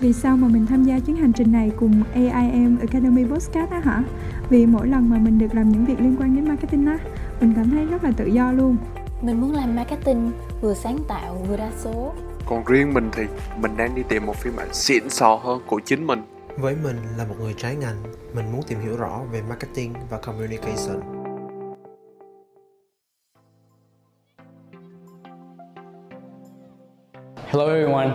Vì 0.00 0.12
sao 0.12 0.36
mà 0.36 0.48
mình 0.48 0.66
tham 0.66 0.84
gia 0.84 0.98
chuyến 0.98 1.16
hành 1.16 1.32
trình 1.32 1.52
này 1.52 1.70
cùng 1.76 2.02
AIM 2.14 2.78
Academy 2.80 3.24
Podcast 3.24 3.70
á 3.70 3.80
hả? 3.84 4.02
Vì 4.48 4.66
mỗi 4.66 4.86
lần 4.88 5.10
mà 5.10 5.18
mình 5.18 5.38
được 5.38 5.54
làm 5.54 5.68
những 5.68 5.84
việc 5.84 6.00
liên 6.00 6.16
quan 6.18 6.36
đến 6.36 6.48
marketing 6.48 6.86
á, 6.86 6.98
mình 7.40 7.52
cảm 7.56 7.70
thấy 7.70 7.86
rất 7.86 8.04
là 8.04 8.10
tự 8.16 8.26
do 8.26 8.52
luôn. 8.52 8.76
Mình 9.22 9.40
muốn 9.40 9.52
làm 9.54 9.76
marketing 9.76 10.30
vừa 10.60 10.74
sáng 10.74 10.98
tạo 11.08 11.44
vừa 11.48 11.56
đa 11.56 11.70
số. 11.76 12.12
Còn 12.46 12.64
riêng 12.64 12.94
mình 12.94 13.10
thì 13.12 13.22
mình 13.60 13.76
đang 13.76 13.94
đi 13.94 14.02
tìm 14.08 14.26
một 14.26 14.36
phiên 14.36 14.52
bản 14.56 14.68
xịn 14.72 15.10
sò 15.10 15.34
hơn 15.34 15.60
của 15.66 15.80
chính 15.84 16.06
mình. 16.06 16.22
Với 16.56 16.76
mình 16.84 16.96
là 17.18 17.24
một 17.24 17.34
người 17.40 17.54
trái 17.56 17.76
ngành, 17.76 17.96
mình 18.34 18.52
muốn 18.52 18.62
tìm 18.68 18.78
hiểu 18.80 18.96
rõ 18.96 19.20
về 19.32 19.42
marketing 19.48 19.94
và 20.10 20.18
communication. 20.18 21.00
Hello 27.46 27.66
everyone, 27.66 28.08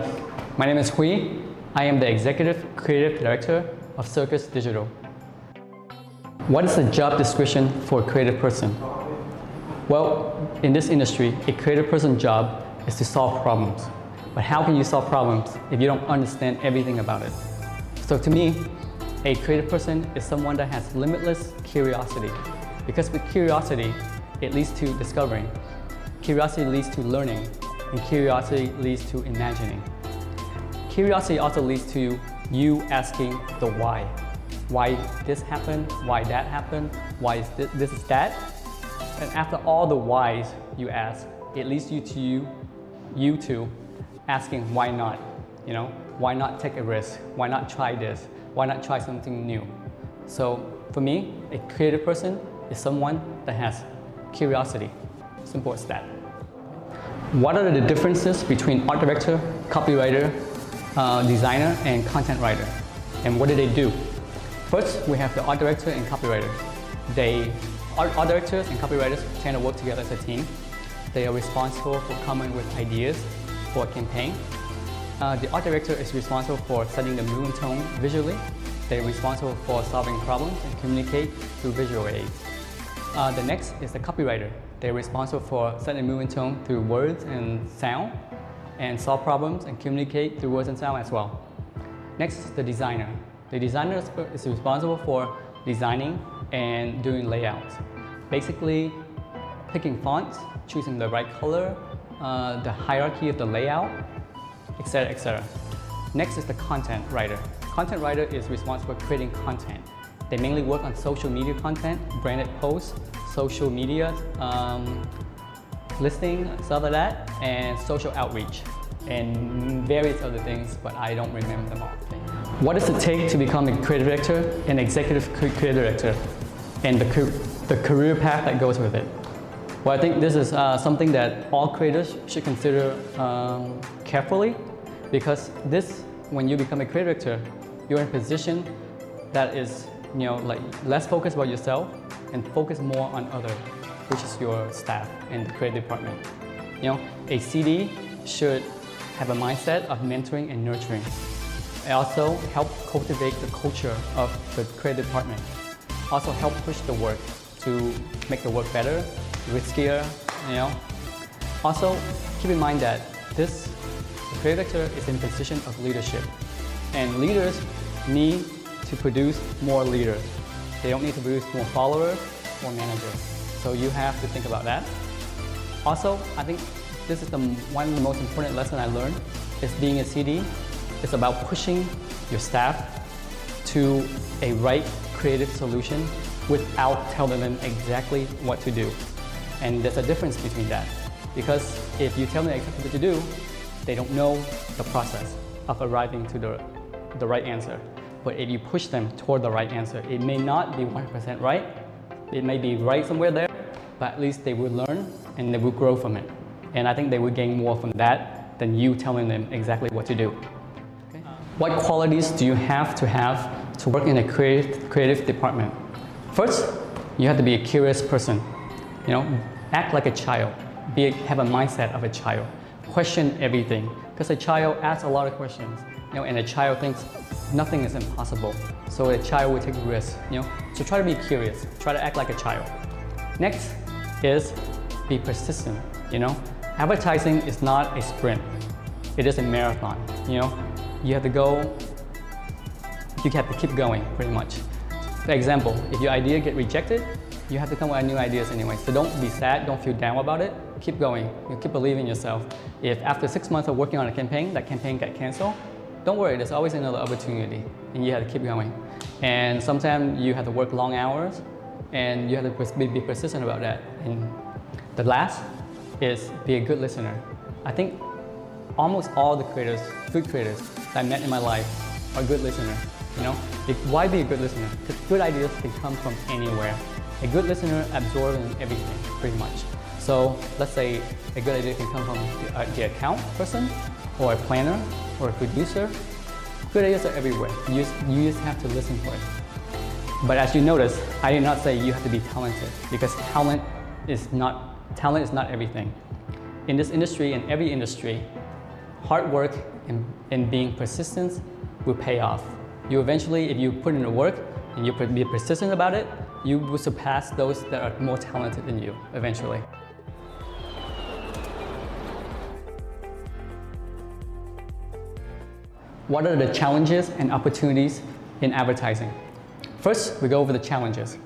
my 0.58 0.66
name 0.66 0.76
is 0.76 0.92
Hui. 0.92 1.45
I 1.78 1.84
am 1.84 2.00
the 2.00 2.10
Executive 2.10 2.64
Creative 2.74 3.20
Director 3.20 3.68
of 3.98 4.08
Circus 4.08 4.46
Digital. 4.46 4.86
What 6.48 6.64
is 6.64 6.74
the 6.74 6.84
job 6.84 7.18
description 7.18 7.68
for 7.82 8.00
a 8.00 8.02
creative 8.02 8.40
person? 8.40 8.74
Well, 9.86 10.58
in 10.62 10.72
this 10.72 10.88
industry, 10.88 11.36
a 11.46 11.52
creative 11.52 11.90
person's 11.90 12.22
job 12.22 12.64
is 12.88 12.94
to 12.94 13.04
solve 13.04 13.42
problems. 13.42 13.82
But 14.34 14.42
how 14.42 14.64
can 14.64 14.74
you 14.74 14.84
solve 14.84 15.06
problems 15.08 15.58
if 15.70 15.78
you 15.78 15.86
don't 15.86 16.02
understand 16.06 16.58
everything 16.62 16.98
about 17.00 17.20
it? 17.20 17.32
So 18.06 18.16
to 18.16 18.30
me, 18.30 18.54
a 19.26 19.34
creative 19.34 19.68
person 19.68 20.10
is 20.14 20.24
someone 20.24 20.56
that 20.56 20.72
has 20.72 20.94
limitless 20.94 21.52
curiosity. 21.62 22.30
Because 22.86 23.10
with 23.10 23.20
curiosity, 23.30 23.92
it 24.40 24.54
leads 24.54 24.70
to 24.80 24.96
discovering. 24.96 25.46
Curiosity 26.22 26.64
leads 26.64 26.88
to 26.94 27.02
learning, 27.02 27.46
and 27.92 28.00
curiosity 28.04 28.72
leads 28.78 29.04
to 29.10 29.22
imagining. 29.24 29.82
Curiosity 30.96 31.38
also 31.38 31.60
leads 31.60 31.84
to 31.92 32.18
you 32.50 32.80
asking 32.84 33.32
the 33.60 33.70
why. 33.72 34.04
Why 34.70 34.94
this 35.26 35.42
happened, 35.42 35.92
why 36.06 36.24
that 36.24 36.46
happened, 36.46 36.90
why 37.20 37.34
is 37.34 37.50
this, 37.50 37.70
this 37.74 37.92
is 37.92 38.02
that. 38.04 38.32
And 39.20 39.30
after 39.34 39.56
all 39.66 39.86
the 39.86 39.94
whys 39.94 40.54
you 40.78 40.88
ask, 40.88 41.26
it 41.54 41.66
leads 41.66 41.92
you 41.92 42.00
to 42.00 42.18
you, 42.18 42.48
you 43.14 43.36
to 43.42 43.68
asking 44.28 44.72
why 44.72 44.90
not, 44.90 45.20
you 45.66 45.74
know? 45.74 45.88
Why 46.16 46.32
not 46.32 46.58
take 46.58 46.78
a 46.78 46.82
risk? 46.82 47.20
Why 47.34 47.46
not 47.46 47.68
try 47.68 47.94
this? 47.94 48.26
Why 48.54 48.64
not 48.64 48.82
try 48.82 48.98
something 48.98 49.46
new? 49.46 49.66
So 50.24 50.82
for 50.92 51.02
me, 51.02 51.34
a 51.52 51.58
creative 51.74 52.06
person 52.06 52.40
is 52.70 52.78
someone 52.78 53.20
that 53.44 53.56
has 53.56 53.84
curiosity. 54.32 54.90
Simple 55.44 55.74
as 55.74 55.84
that. 55.84 56.04
What 57.32 57.54
are 57.58 57.70
the 57.70 57.82
differences 57.82 58.42
between 58.42 58.88
art 58.88 59.00
director, 59.00 59.38
copywriter, 59.68 60.32
uh, 60.96 61.22
designer, 61.26 61.76
and 61.84 62.06
content 62.06 62.40
writer? 62.40 62.66
And 63.24 63.38
what 63.38 63.48
do 63.48 63.54
they 63.54 63.68
do? 63.68 63.90
First, 64.68 65.06
we 65.08 65.18
have 65.18 65.34
the 65.34 65.44
art 65.44 65.58
director 65.58 65.90
and 65.90 66.04
copywriter. 66.06 66.50
They, 67.14 67.52
art, 67.96 68.16
art 68.16 68.28
directors 68.28 68.68
and 68.68 68.78
copywriters 68.78 69.22
tend 69.42 69.56
to 69.56 69.62
work 69.62 69.76
together 69.76 70.02
as 70.02 70.10
a 70.10 70.16
team. 70.16 70.46
They 71.12 71.26
are 71.26 71.32
responsible 71.32 72.00
for 72.00 72.14
coming 72.24 72.54
with 72.54 72.66
ideas 72.76 73.16
for 73.72 73.84
a 73.84 73.86
campaign 73.86 74.34
uh, 75.20 75.34
the 75.36 75.50
art 75.50 75.64
director 75.64 75.94
is 75.94 76.12
responsible 76.12 76.58
for 76.58 76.84
setting 76.86 77.16
the 77.16 77.22
mood 77.22 77.46
and 77.46 77.54
tone 77.54 77.78
visually. 78.00 78.36
They're 78.88 79.02
responsible 79.02 79.54
for 79.66 79.82
solving 79.84 80.18
problems 80.20 80.58
and 80.64 80.78
communicate 80.80 81.32
through 81.60 81.72
visual 81.72 82.06
aids. 82.06 82.30
Uh, 83.14 83.30
the 83.32 83.42
next 83.42 83.74
is 83.80 83.92
the 83.92 83.98
copywriter. 83.98 84.50
They're 84.80 84.92
responsible 84.92 85.40
for 85.40 85.74
setting 85.80 86.06
the 86.06 86.12
mood 86.12 86.20
and 86.22 86.30
tone 86.30 86.64
through 86.64 86.82
words 86.82 87.24
and 87.24 87.66
sound 87.70 88.12
and 88.78 89.00
solve 89.00 89.22
problems 89.22 89.64
and 89.64 89.78
communicate 89.80 90.40
through 90.40 90.50
words 90.50 90.68
and 90.68 90.78
sound 90.78 91.00
as 91.00 91.10
well. 91.10 91.40
Next 92.18 92.38
is 92.38 92.50
the 92.52 92.62
designer. 92.62 93.08
The 93.50 93.58
designer 93.58 94.02
is 94.34 94.46
responsible 94.46 94.98
for 94.98 95.36
designing 95.64 96.18
and 96.52 97.02
doing 97.02 97.28
layouts. 97.28 97.76
Basically, 98.30 98.92
picking 99.68 100.00
fonts, 100.02 100.38
choosing 100.66 100.98
the 100.98 101.08
right 101.08 101.30
color, 101.40 101.76
uh, 102.20 102.62
the 102.62 102.72
hierarchy 102.72 103.28
of 103.28 103.38
the 103.38 103.46
layout, 103.46 103.90
etc., 104.78 105.10
etc. 105.10 105.44
Next 106.14 106.38
is 106.38 106.44
the 106.44 106.54
content 106.54 107.04
writer. 107.10 107.38
Content 107.60 108.00
writer 108.00 108.22
is 108.22 108.48
responsible 108.48 108.94
for 108.94 109.00
creating 109.06 109.30
content. 109.32 109.84
They 110.30 110.38
mainly 110.38 110.62
work 110.62 110.82
on 110.82 110.96
social 110.96 111.30
media 111.30 111.54
content, 111.54 112.00
branded 112.22 112.48
posts, 112.58 112.94
social 113.32 113.70
media, 113.70 114.14
um, 114.40 115.06
listing, 116.00 116.50
stuff 116.62 116.82
like 116.82 116.92
that, 116.92 117.30
and 117.42 117.78
social 117.80 118.10
outreach, 118.12 118.62
and 119.08 119.86
various 119.86 120.20
other 120.22 120.38
things, 120.38 120.78
but 120.82 120.94
I 120.94 121.14
don't 121.14 121.32
remember 121.32 121.68
them 121.70 121.82
all. 121.82 121.88
What 122.60 122.74
does 122.74 122.88
it 122.88 123.00
take 123.00 123.30
to 123.30 123.38
become 123.38 123.68
a 123.68 123.76
creative 123.84 124.06
director, 124.06 124.38
an 124.66 124.78
executive 124.78 125.32
creative 125.34 125.74
director, 125.74 126.16
and 126.84 127.00
the, 127.00 127.04
the 127.68 127.76
career 127.82 128.14
path 128.16 128.44
that 128.44 128.58
goes 128.58 128.78
with 128.78 128.94
it? 128.94 129.06
Well, 129.84 129.96
I 129.96 130.00
think 130.00 130.20
this 130.20 130.34
is 130.34 130.52
uh, 130.52 130.76
something 130.76 131.12
that 131.12 131.46
all 131.52 131.68
creators 131.68 132.16
should 132.26 132.42
consider 132.42 132.98
um, 133.20 133.80
carefully 134.04 134.56
because 135.12 135.50
this, 135.66 136.02
when 136.30 136.48
you 136.48 136.56
become 136.56 136.80
a 136.80 136.86
creative 136.86 137.22
director, 137.22 137.40
you're 137.88 138.00
in 138.00 138.08
a 138.08 138.10
position 138.10 138.64
that 139.32 139.56
is, 139.56 139.86
you 140.14 140.24
know, 140.24 140.36
like 140.36 140.60
less 140.84 141.06
focused 141.06 141.36
about 141.36 141.48
yourself 141.48 141.88
and 142.32 142.46
focus 142.48 142.80
more 142.80 143.08
on 143.10 143.28
others, 143.28 143.52
which 144.08 144.22
is 144.22 144.38
your 144.40 144.72
staff 144.72 145.08
and 145.30 145.46
the 145.46 145.52
creative 145.54 145.82
department. 145.82 146.18
You 146.76 146.94
know, 146.94 147.00
a 147.28 147.38
CD 147.38 147.90
should 148.24 148.62
have 149.18 149.30
a 149.30 149.34
mindset 149.34 149.86
of 149.86 150.00
mentoring 150.00 150.50
and 150.50 150.64
nurturing. 150.64 151.02
It 151.86 151.92
also 151.92 152.36
help 152.52 152.68
cultivate 152.86 153.34
the 153.40 153.46
culture 153.48 153.96
of 154.16 154.30
the 154.56 154.64
creative 154.80 155.06
department. 155.06 155.40
Also 156.10 156.32
help 156.32 156.52
push 156.64 156.78
the 156.80 156.94
work 156.94 157.18
to 157.60 157.92
make 158.28 158.42
the 158.42 158.50
work 158.50 158.70
better, 158.72 159.04
riskier, 159.50 160.04
you 160.48 160.54
know. 160.54 160.70
Also, 161.64 161.96
keep 162.40 162.50
in 162.50 162.58
mind 162.58 162.80
that 162.80 163.00
this 163.34 163.68
creative 164.40 164.70
director 164.70 164.98
is 164.98 165.08
in 165.08 165.18
position 165.18 165.56
of 165.66 165.78
leadership. 165.82 166.22
And 166.92 167.18
leaders 167.18 167.60
need 168.08 168.44
to 168.86 168.96
produce 168.96 169.40
more 169.62 169.82
leaders. 169.82 170.22
They 170.82 170.90
don't 170.90 171.02
need 171.02 171.14
to 171.14 171.20
produce 171.20 171.44
more 171.54 171.64
followers 171.66 172.18
or 172.64 172.70
managers. 172.72 173.35
So 173.66 173.72
you 173.72 173.90
have 173.90 174.14
to 174.20 174.28
think 174.28 174.46
about 174.46 174.62
that. 174.62 174.84
Also, 175.84 176.20
I 176.36 176.44
think 176.44 176.60
this 177.08 177.20
is 177.20 177.28
the, 177.30 177.38
one 177.74 177.88
of 177.88 177.96
the 177.96 178.00
most 178.00 178.20
important 178.20 178.54
lessons 178.54 178.78
I 178.78 178.86
learned 178.86 179.16
is 179.60 179.72
being 179.80 179.98
a 179.98 180.04
CD. 180.04 180.40
It's 181.02 181.14
about 181.14 181.48
pushing 181.48 181.84
your 182.30 182.38
staff 182.38 182.76
to 183.72 184.08
a 184.40 184.52
right 184.62 184.84
creative 185.14 185.48
solution 185.48 186.06
without 186.48 187.10
telling 187.10 187.40
them 187.40 187.58
exactly 187.62 188.26
what 188.46 188.60
to 188.60 188.70
do. 188.70 188.88
And 189.60 189.82
there's 189.82 189.96
a 189.96 190.06
difference 190.06 190.40
between 190.40 190.68
that. 190.68 190.86
Because 191.34 191.66
if 191.98 192.16
you 192.16 192.26
tell 192.26 192.44
them 192.44 192.52
exactly 192.52 192.84
what 192.84 192.92
to 192.92 193.00
do, 193.00 193.20
they 193.84 193.96
don't 193.96 194.12
know 194.12 194.36
the 194.76 194.84
process 194.94 195.34
of 195.66 195.82
arriving 195.82 196.24
to 196.28 196.38
the, 196.38 196.64
the 197.18 197.26
right 197.26 197.42
answer. 197.42 197.80
But 198.22 198.36
if 198.36 198.48
you 198.48 198.60
push 198.60 198.86
them 198.86 199.10
toward 199.16 199.42
the 199.42 199.50
right 199.50 199.72
answer, 199.72 200.04
it 200.08 200.20
may 200.20 200.36
not 200.36 200.76
be 200.76 200.84
100% 200.84 201.40
right. 201.40 201.64
It 202.32 202.42
may 202.42 202.58
be 202.58 202.74
right 202.74 203.06
somewhere 203.06 203.30
there, 203.30 203.45
but 203.98 204.12
at 204.12 204.20
least 204.20 204.44
they 204.44 204.54
will 204.54 204.70
learn 204.70 205.12
and 205.36 205.52
they 205.52 205.58
will 205.58 205.70
grow 205.70 205.96
from 205.96 206.16
it. 206.16 206.28
And 206.74 206.86
I 206.86 206.94
think 206.94 207.10
they 207.10 207.18
will 207.18 207.30
gain 207.30 207.56
more 207.56 207.76
from 207.76 207.92
that 207.92 208.58
than 208.58 208.78
you 208.78 208.94
telling 208.94 209.28
them 209.28 209.52
exactly 209.52 209.88
what 209.90 210.06
to 210.06 210.14
do. 210.14 210.30
Okay? 211.10 211.20
What 211.58 211.78
qualities 211.78 212.30
do 212.30 212.44
you 212.44 212.54
have 212.54 212.94
to 212.96 213.06
have 213.06 213.76
to 213.78 213.88
work 213.88 214.04
in 214.06 214.18
a 214.18 214.24
creative, 214.26 214.90
creative 214.90 215.26
department? 215.26 215.72
First, 216.32 216.72
you 217.18 217.28
have 217.28 217.36
to 217.36 217.42
be 217.42 217.54
a 217.54 217.64
curious 217.64 218.02
person. 218.02 218.42
You 219.06 219.12
know, 219.12 219.40
act 219.72 219.94
like 219.94 220.06
a 220.06 220.10
child. 220.10 220.54
Be 220.94 221.06
a, 221.06 221.12
have 221.12 221.38
a 221.38 221.44
mindset 221.44 221.94
of 221.94 222.04
a 222.04 222.08
child 222.08 222.46
question 222.96 223.36
everything 223.42 223.90
because 224.12 224.30
a 224.30 224.36
child 224.36 224.74
asks 224.80 225.04
a 225.04 225.08
lot 225.08 225.26
of 225.26 225.34
questions, 225.34 225.80
you 226.08 226.14
know, 226.14 226.24
and 226.24 226.38
a 226.38 226.42
child 226.42 226.78
thinks 226.78 227.04
nothing 227.52 227.84
is 227.84 227.94
impossible. 227.94 228.54
So 228.88 229.10
a 229.10 229.18
child 229.22 229.52
will 229.52 229.60
take 229.60 229.74
risks, 229.84 230.16
you 230.30 230.40
know. 230.40 230.48
So 230.72 230.82
try 230.82 230.96
to 230.96 231.04
be 231.04 231.14
curious, 231.28 231.66
try 231.78 231.92
to 231.92 232.02
act 232.02 232.16
like 232.16 232.30
a 232.30 232.34
child. 232.34 232.64
Next 233.38 233.74
is 234.22 234.52
be 235.08 235.18
persistent, 235.18 235.78
you 236.10 236.18
know. 236.18 236.34
Advertising 236.78 237.38
is 237.42 237.62
not 237.62 237.96
a 237.96 238.02
sprint, 238.02 238.40
it 239.16 239.26
is 239.26 239.38
a 239.38 239.42
marathon, 239.42 239.96
you 240.28 240.40
know. 240.40 240.58
You 241.04 241.14
have 241.14 241.22
to 241.22 241.28
go, 241.28 241.60
you 243.24 243.30
have 243.30 243.48
to 243.50 243.56
keep 243.58 243.74
going 243.76 244.04
pretty 244.16 244.30
much. 244.30 244.56
For 245.24 245.32
example, 245.32 245.74
if 245.92 246.00
your 246.00 246.10
idea 246.10 246.38
get 246.40 246.54
rejected, 246.54 247.02
you 247.48 247.58
have 247.58 247.70
to 247.70 247.76
come 247.76 247.90
with 247.90 248.04
new 248.04 248.16
ideas 248.16 248.50
anyway. 248.50 248.76
So 248.76 248.92
don't 248.92 249.20
be 249.20 249.28
sad, 249.28 249.66
don't 249.66 249.82
feel 249.82 249.94
down 249.94 250.18
about 250.18 250.40
it. 250.40 250.52
Keep 250.80 250.98
going, 250.98 251.26
you 251.48 251.56
keep 251.60 251.72
believing 251.72 252.06
yourself. 252.06 252.46
If 252.82 253.00
after 253.02 253.28
six 253.28 253.50
months 253.50 253.68
of 253.68 253.76
working 253.76 253.98
on 253.98 254.08
a 254.08 254.12
campaign, 254.12 254.52
that 254.54 254.66
campaign 254.66 254.98
got 254.98 255.14
canceled, 255.14 255.54
don't 256.04 256.18
worry, 256.18 256.36
there's 256.36 256.52
always 256.52 256.74
another 256.74 256.98
opportunity 256.98 257.64
and 257.94 258.04
you 258.04 258.12
have 258.12 258.24
to 258.24 258.32
keep 258.32 258.42
going. 258.42 258.72
And 259.22 259.62
sometimes 259.62 260.20
you 260.20 260.34
have 260.34 260.44
to 260.44 260.50
work 260.50 260.72
long 260.72 260.94
hours 260.94 261.40
and 261.92 262.30
you 262.30 262.36
have 262.36 262.44
to 262.44 262.78
be, 262.78 263.00
persistent 263.00 263.44
about 263.44 263.60
that. 263.60 263.82
And 264.04 264.28
the 264.96 265.04
last 265.04 265.42
is 266.00 266.30
be 266.44 266.54
a 266.54 266.60
good 266.60 266.80
listener. 266.80 267.14
I 267.64 267.72
think 267.72 268.00
almost 268.78 269.10
all 269.16 269.36
the 269.36 269.44
creators, 269.44 269.80
good 270.12 270.28
creators 270.28 270.60
that 270.92 270.96
I 270.96 271.02
met 271.02 271.22
in 271.22 271.30
my 271.30 271.38
life 271.38 271.66
are 272.16 272.22
good 272.24 272.40
listeners. 272.40 272.78
You 273.16 273.22
know, 273.22 273.32
why 273.92 274.08
be 274.08 274.20
a 274.20 274.24
good 274.24 274.40
listener? 274.40 274.68
Because 274.80 275.00
good 275.08 275.20
ideas 275.20 275.50
can 275.60 275.72
come 275.74 275.96
from 275.96 276.14
anywhere. 276.28 276.76
A 277.22 277.26
good 277.28 277.46
listener 277.46 277.86
absorbs 277.94 278.36
everything, 278.60 278.98
pretty 279.20 279.36
much. 279.38 279.64
So 279.98 280.38
let's 280.58 280.72
say 280.72 281.00
a 281.34 281.40
good 281.40 281.56
idea 281.56 281.74
can 281.74 281.90
come 281.92 282.04
from 282.04 282.14
the, 282.16 282.58
uh, 282.58 282.64
the 282.76 282.82
account 282.86 283.20
person, 283.38 283.68
or 284.18 284.34
a 284.34 284.36
planner, 284.36 284.78
or 285.20 285.30
a 285.30 285.32
producer. 285.32 285.90
Good 286.72 286.84
ideas 286.84 287.06
are 287.06 287.14
everywhere. 287.14 287.50
You 287.68 287.82
just, 287.82 287.94
you 288.06 288.30
just 288.30 288.38
have 288.40 288.60
to 288.62 288.68
listen 288.68 288.98
for 288.98 289.14
it. 289.14 289.20
But 290.24 290.38
as 290.38 290.54
you 290.54 290.62
notice, 290.62 290.98
I 291.22 291.30
did 291.30 291.42
not 291.42 291.58
say 291.58 291.78
you 291.78 291.92
have 291.92 292.02
to 292.02 292.08
be 292.08 292.20
talented 292.20 292.70
because 292.90 293.14
talent 293.16 293.60
is 294.08 294.32
not 294.32 294.96
talent 294.96 295.22
is 295.24 295.32
not 295.32 295.50
everything. 295.50 295.92
In 296.68 296.76
this 296.76 296.90
industry, 296.90 297.34
in 297.34 297.48
every 297.50 297.70
industry, 297.70 298.22
hard 299.02 299.30
work 299.30 299.54
and, 299.88 300.04
and 300.30 300.50
being 300.50 300.74
persistent 300.74 301.42
will 301.84 301.94
pay 301.94 302.20
off. 302.20 302.42
You 302.88 303.00
eventually, 303.00 303.50
if 303.50 303.58
you 303.58 303.72
put 303.72 303.94
in 303.94 304.02
the 304.02 304.10
work 304.10 304.36
and 304.74 304.86
you 304.86 304.92
be 304.94 305.24
persistent 305.24 305.72
about 305.72 305.92
it, 305.92 306.06
you 306.44 306.58
will 306.58 306.78
surpass 306.78 307.30
those 307.30 307.64
that 307.64 307.82
are 307.82 308.00
more 308.00 308.16
talented 308.16 308.66
than 308.66 308.82
you 308.82 308.96
eventually. 309.12 309.60
What 316.08 316.26
are 316.26 316.36
the 316.36 316.52
challenges 316.54 317.10
and 317.18 317.30
opportunities 317.30 318.00
in 318.40 318.52
advertising? 318.52 319.12
First, 319.86 320.20
we 320.20 320.26
go 320.28 320.40
over 320.40 320.52
the 320.52 320.58
challenges. 320.58 321.16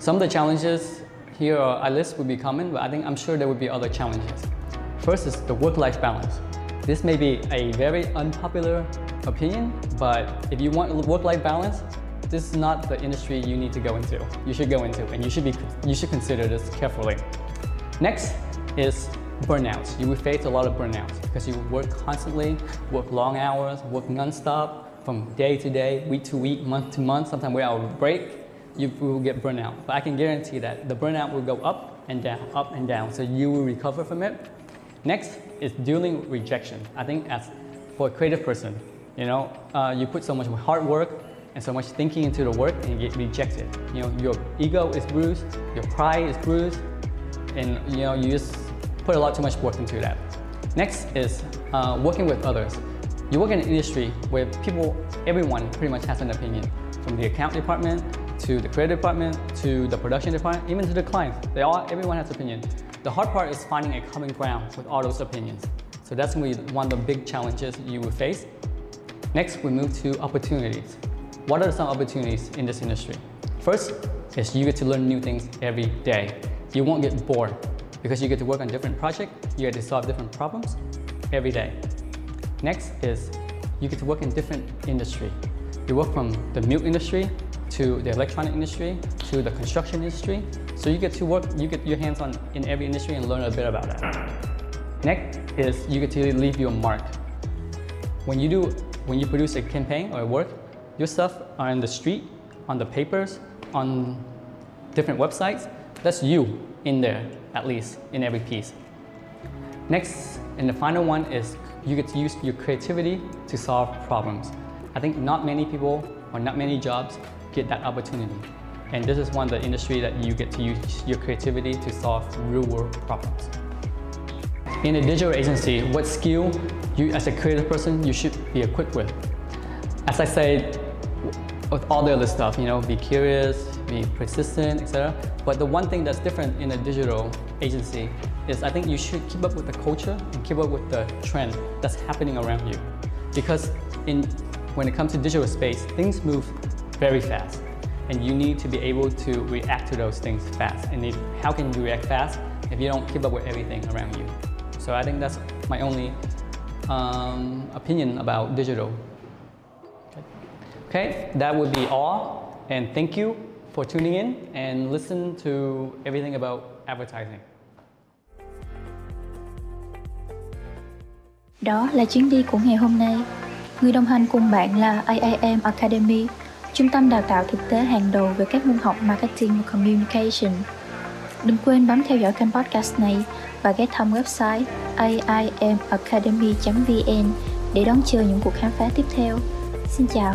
Some 0.00 0.16
of 0.16 0.20
the 0.20 0.26
challenges 0.26 1.02
here 1.38 1.60
I 1.60 1.88
list 1.88 2.18
would 2.18 2.26
be 2.26 2.36
common, 2.36 2.72
but 2.72 2.82
I 2.82 2.90
think 2.90 3.06
I'm 3.06 3.14
sure 3.14 3.36
there 3.36 3.46
would 3.46 3.60
be 3.60 3.70
other 3.70 3.88
challenges. 3.88 4.42
First 4.98 5.28
is 5.28 5.36
the 5.42 5.54
work-life 5.54 6.00
balance. 6.00 6.40
This 6.82 7.04
may 7.04 7.16
be 7.16 7.40
a 7.52 7.70
very 7.74 8.12
unpopular 8.16 8.84
opinion, 9.28 9.72
but 9.96 10.48
if 10.50 10.60
you 10.60 10.72
want 10.72 10.92
work-life 11.06 11.40
balance, 11.44 11.84
this 12.22 12.50
is 12.50 12.56
not 12.56 12.88
the 12.88 13.00
industry 13.00 13.38
you 13.38 13.56
need 13.56 13.72
to 13.74 13.78
go 13.78 13.94
into. 13.94 14.26
You 14.44 14.54
should 14.54 14.70
go 14.70 14.82
into, 14.82 15.06
and 15.12 15.22
you 15.22 15.30
should 15.30 15.44
be 15.44 15.54
you 15.86 15.94
should 15.94 16.10
consider 16.10 16.48
this 16.48 16.68
carefully. 16.70 17.16
Next 18.00 18.34
is 18.76 19.08
burnouts. 19.42 19.96
You 20.00 20.08
will 20.08 20.16
face 20.16 20.46
a 20.46 20.50
lot 20.50 20.66
of 20.66 20.72
burnouts 20.72 21.22
because 21.22 21.46
you 21.46 21.54
work 21.70 21.88
constantly, 21.90 22.56
work 22.90 23.12
long 23.12 23.36
hours, 23.36 23.80
work 23.84 24.10
non-stop 24.10 24.97
from 25.08 25.24
day 25.36 25.56
to 25.56 25.70
day, 25.70 26.04
week 26.06 26.22
to 26.22 26.36
week, 26.36 26.60
month 26.66 26.92
to 26.92 27.00
month, 27.00 27.28
sometimes 27.28 27.54
without 27.54 27.80
a 27.82 27.86
break, 27.94 28.28
you 28.76 28.90
will 29.00 29.20
get 29.20 29.42
burnout. 29.42 29.74
But 29.86 29.96
I 29.96 30.02
can 30.02 30.18
guarantee 30.18 30.58
that 30.58 30.86
the 30.86 30.94
burnout 30.94 31.32
will 31.32 31.40
go 31.40 31.56
up 31.62 32.04
and 32.08 32.22
down, 32.22 32.46
up 32.54 32.74
and 32.74 32.86
down, 32.86 33.10
so 33.10 33.22
you 33.22 33.50
will 33.50 33.62
recover 33.62 34.04
from 34.04 34.22
it. 34.22 34.50
Next 35.04 35.38
is 35.62 35.72
dealing 35.72 36.20
with 36.20 36.28
rejection. 36.28 36.78
I 36.94 37.04
think 37.04 37.26
as 37.30 37.50
for 37.96 38.08
a 38.08 38.10
creative 38.10 38.44
person, 38.44 38.78
you 39.16 39.24
know, 39.24 39.50
uh, 39.72 39.94
you 39.96 40.06
put 40.06 40.24
so 40.24 40.34
much 40.34 40.46
hard 40.46 40.84
work 40.84 41.24
and 41.54 41.64
so 41.64 41.72
much 41.72 41.86
thinking 41.86 42.24
into 42.24 42.44
the 42.44 42.50
work 42.50 42.74
and 42.82 43.00
you 43.00 43.08
get 43.08 43.16
rejected. 43.16 43.66
You 43.94 44.02
know, 44.02 44.14
your 44.20 44.34
ego 44.58 44.90
is 44.90 45.06
bruised, 45.06 45.46
your 45.74 45.84
pride 45.84 46.28
is 46.28 46.36
bruised, 46.36 46.80
and 47.56 47.80
you 47.90 48.02
know, 48.02 48.12
you 48.12 48.30
just 48.30 48.54
put 49.06 49.16
a 49.16 49.18
lot 49.18 49.34
too 49.34 49.40
much 49.40 49.56
work 49.56 49.76
into 49.76 50.00
that. 50.00 50.18
Next 50.76 51.06
is 51.16 51.42
uh, 51.72 51.98
working 51.98 52.26
with 52.26 52.44
others. 52.44 52.76
You 53.30 53.38
work 53.40 53.50
in 53.50 53.60
an 53.60 53.68
industry 53.68 54.08
where 54.30 54.46
people, 54.64 54.96
everyone 55.26 55.70
pretty 55.72 55.88
much 55.88 56.06
has 56.06 56.22
an 56.22 56.30
opinion, 56.30 56.64
from 57.02 57.18
the 57.18 57.26
account 57.26 57.52
department 57.52 58.02
to 58.40 58.58
the 58.58 58.70
creative 58.70 58.98
department 58.98 59.36
to 59.56 59.86
the 59.86 59.98
production 59.98 60.32
department, 60.32 60.70
even 60.70 60.86
to 60.86 60.94
the 60.94 61.02
clients. 61.02 61.46
They 61.52 61.60
all, 61.60 61.86
everyone 61.90 62.16
has 62.16 62.30
opinion. 62.30 62.62
The 63.02 63.10
hard 63.10 63.28
part 63.28 63.50
is 63.50 63.62
finding 63.64 63.92
a 63.92 64.00
common 64.06 64.32
ground 64.32 64.74
with 64.76 64.86
all 64.86 65.02
those 65.02 65.20
opinions. 65.20 65.62
So 66.04 66.14
that's 66.14 66.32
to 66.32 66.40
be 66.40 66.54
one 66.72 66.86
of 66.86 66.90
the 66.90 66.96
big 66.96 67.26
challenges 67.26 67.78
you 67.86 68.00
will 68.00 68.10
face. 68.10 68.46
Next, 69.34 69.62
we 69.62 69.72
move 69.72 69.92
to 69.98 70.18
opportunities. 70.20 70.96
What 71.48 71.62
are 71.62 71.70
some 71.70 71.88
opportunities 71.88 72.48
in 72.56 72.64
this 72.64 72.80
industry? 72.80 73.16
First 73.60 73.92
is 74.38 74.56
you 74.56 74.64
get 74.64 74.76
to 74.76 74.86
learn 74.86 75.06
new 75.06 75.20
things 75.20 75.50
every 75.60 75.86
day. 76.02 76.40
You 76.72 76.82
won't 76.82 77.02
get 77.02 77.26
bored 77.26 77.54
because 78.02 78.22
you 78.22 78.28
get 78.28 78.38
to 78.38 78.46
work 78.46 78.62
on 78.62 78.68
different 78.68 78.98
projects, 78.98 79.54
you 79.58 79.66
get 79.66 79.74
to 79.74 79.82
solve 79.82 80.06
different 80.06 80.32
problems 80.32 80.78
every 81.30 81.50
day. 81.50 81.78
Next 82.62 82.92
is 83.02 83.30
you 83.80 83.88
get 83.88 83.98
to 84.00 84.04
work 84.04 84.22
in 84.22 84.30
different 84.30 84.68
industry. 84.88 85.30
You 85.86 85.94
work 85.94 86.12
from 86.12 86.32
the 86.52 86.60
milk 86.62 86.82
industry 86.82 87.30
to 87.70 88.02
the 88.02 88.10
electronic 88.10 88.52
industry 88.52 88.98
to 89.30 89.42
the 89.42 89.50
construction 89.52 90.02
industry. 90.02 90.42
So 90.74 90.90
you 90.90 90.98
get 90.98 91.12
to 91.14 91.24
work, 91.24 91.44
you 91.56 91.68
get 91.68 91.86
your 91.86 91.98
hands 91.98 92.20
on 92.20 92.38
in 92.54 92.66
every 92.68 92.86
industry 92.86 93.14
and 93.14 93.28
learn 93.28 93.42
a 93.42 93.50
bit 93.50 93.66
about 93.66 93.84
that. 93.84 95.04
Next 95.04 95.38
is 95.56 95.86
you 95.88 96.00
get 96.00 96.10
to 96.12 96.34
leave 96.34 96.58
your 96.58 96.70
mark. 96.70 97.02
When 98.24 98.40
you 98.40 98.48
do, 98.48 98.62
when 99.06 99.20
you 99.20 99.26
produce 99.26 99.54
a 99.56 99.62
campaign 99.62 100.12
or 100.12 100.20
a 100.20 100.26
work, 100.26 100.48
your 100.98 101.06
stuff 101.06 101.40
are 101.58 101.70
in 101.70 101.78
the 101.78 101.86
street, 101.86 102.24
on 102.68 102.78
the 102.78 102.86
papers, 102.86 103.38
on 103.72 104.22
different 104.94 105.20
websites. 105.20 105.70
That's 106.02 106.22
you 106.22 106.58
in 106.84 107.00
there, 107.00 107.24
at 107.54 107.66
least 107.66 107.98
in 108.12 108.24
every 108.24 108.40
piece. 108.40 108.72
Next, 109.90 110.38
and 110.58 110.68
the 110.68 110.74
final 110.74 111.02
one 111.02 111.24
is 111.32 111.56
you 111.86 111.96
get 111.96 112.08
to 112.08 112.18
use 112.18 112.36
your 112.42 112.52
creativity 112.52 113.22
to 113.46 113.56
solve 113.56 113.88
problems. 114.06 114.50
I 114.94 115.00
think 115.00 115.16
not 115.16 115.46
many 115.46 115.64
people 115.64 116.06
or 116.34 116.40
not 116.40 116.58
many 116.58 116.78
jobs 116.78 117.18
get 117.54 117.68
that 117.68 117.82
opportunity. 117.84 118.34
And 118.92 119.02
this 119.02 119.16
is 119.16 119.30
one 119.30 119.46
of 119.46 119.50
the 119.50 119.64
industry 119.64 120.00
that 120.00 120.22
you 120.22 120.34
get 120.34 120.52
to 120.52 120.62
use 120.62 121.02
your 121.06 121.18
creativity 121.18 121.72
to 121.72 121.90
solve 121.90 122.24
real 122.50 122.64
world 122.64 122.92
problems. 123.06 123.48
In 124.84 124.96
a 124.96 125.00
digital 125.00 125.32
agency, 125.32 125.82
what 125.90 126.06
skill 126.06 126.50
you 126.96 127.10
as 127.12 127.26
a 127.26 127.32
creative 127.32 127.66
person 127.66 128.06
you 128.06 128.12
should 128.12 128.36
be 128.52 128.60
equipped 128.60 128.94
with? 128.94 129.10
As 130.06 130.20
I 130.20 130.24
said, 130.24 130.78
with 131.70 131.90
all 131.90 132.02
the 132.02 132.12
other 132.12 132.26
stuff, 132.26 132.58
you 132.58 132.64
know, 132.64 132.82
be 132.82 132.96
curious, 132.96 133.78
be 133.88 134.04
persistent, 134.16 134.82
etc. 134.82 135.14
But 135.46 135.58
the 135.58 135.66
one 135.66 135.88
thing 135.88 136.04
that's 136.04 136.18
different 136.18 136.60
in 136.60 136.72
a 136.72 136.76
digital 136.76 137.30
agency 137.62 138.10
is 138.48 138.62
I 138.62 138.70
think 138.70 138.86
you 138.86 138.96
should 138.96 139.26
keep 139.28 139.44
up 139.44 139.54
with 139.54 139.66
the 139.66 139.78
culture 139.84 140.16
and 140.32 140.44
keep 140.44 140.58
up 140.58 140.70
with 140.70 140.88
the 140.90 141.04
trend 141.22 141.56
that's 141.82 141.94
happening 141.94 142.38
around 142.38 142.66
you. 142.66 142.80
Because 143.34 143.70
in 144.06 144.24
when 144.74 144.88
it 144.88 144.94
comes 144.94 145.12
to 145.12 145.18
digital 145.18 145.46
space, 145.46 145.84
things 145.96 146.24
move 146.24 146.44
very 146.98 147.20
fast. 147.20 147.62
And 148.08 148.24
you 148.24 148.34
need 148.34 148.58
to 148.60 148.68
be 148.68 148.78
able 148.78 149.10
to 149.10 149.42
react 149.44 149.92
to 149.92 149.96
those 149.96 150.18
things 150.18 150.48
fast. 150.56 150.88
And 150.92 151.14
how 151.42 151.52
can 151.52 151.72
you 151.74 151.82
react 151.84 152.06
fast 152.06 152.40
if 152.70 152.80
you 152.80 152.88
don't 152.88 153.06
keep 153.08 153.24
up 153.24 153.32
with 153.32 153.44
everything 153.46 153.86
around 153.90 154.16
you? 154.16 154.26
So 154.78 154.94
I 154.94 155.02
think 155.02 155.20
that's 155.20 155.38
my 155.68 155.80
only 155.80 156.12
um, 156.88 157.68
opinion 157.74 158.18
about 158.18 158.56
digital. 158.56 158.92
Okay, 160.88 161.30
that 161.34 161.54
would 161.54 161.72
be 161.72 161.86
all. 161.86 162.64
And 162.70 162.94
thank 162.94 163.16
you 163.16 163.36
for 163.72 163.84
tuning 163.84 164.14
in 164.14 164.48
and 164.54 164.90
listen 164.90 165.36
to 165.36 165.92
everything 166.06 166.34
about 166.34 166.82
advertising. 166.88 167.40
Đó 171.60 171.88
là 171.92 172.04
chuyến 172.04 172.30
đi 172.30 172.42
của 172.42 172.58
ngày 172.64 172.76
hôm 172.76 172.98
nay. 172.98 173.16
Người 173.80 173.92
đồng 173.92 174.04
hành 174.04 174.26
cùng 174.26 174.50
bạn 174.50 174.78
là 174.78 175.02
AIM 175.06 175.58
Academy, 175.62 176.26
trung 176.72 176.88
tâm 176.88 177.08
đào 177.08 177.22
tạo 177.22 177.44
thực 177.48 177.68
tế 177.68 177.80
hàng 177.80 178.12
đầu 178.12 178.28
về 178.36 178.44
các 178.50 178.66
môn 178.66 178.78
học 178.82 178.96
marketing 179.02 179.48
và 179.48 179.62
communication. 179.72 180.52
Đừng 181.44 181.56
quên 181.64 181.86
bấm 181.86 182.02
theo 182.08 182.18
dõi 182.18 182.32
kênh 182.32 182.52
podcast 182.52 182.98
này 182.98 183.16
và 183.62 183.72
ghé 183.72 183.86
thăm 183.92 184.14
website 184.14 184.62
aimacademy.vn 184.96 187.32
để 187.74 187.84
đón 187.84 188.02
chờ 188.06 188.20
những 188.20 188.40
cuộc 188.44 188.54
khám 188.54 188.70
phá 188.78 188.88
tiếp 188.94 189.04
theo. 189.16 189.38
Xin 189.86 190.06
chào! 190.14 190.34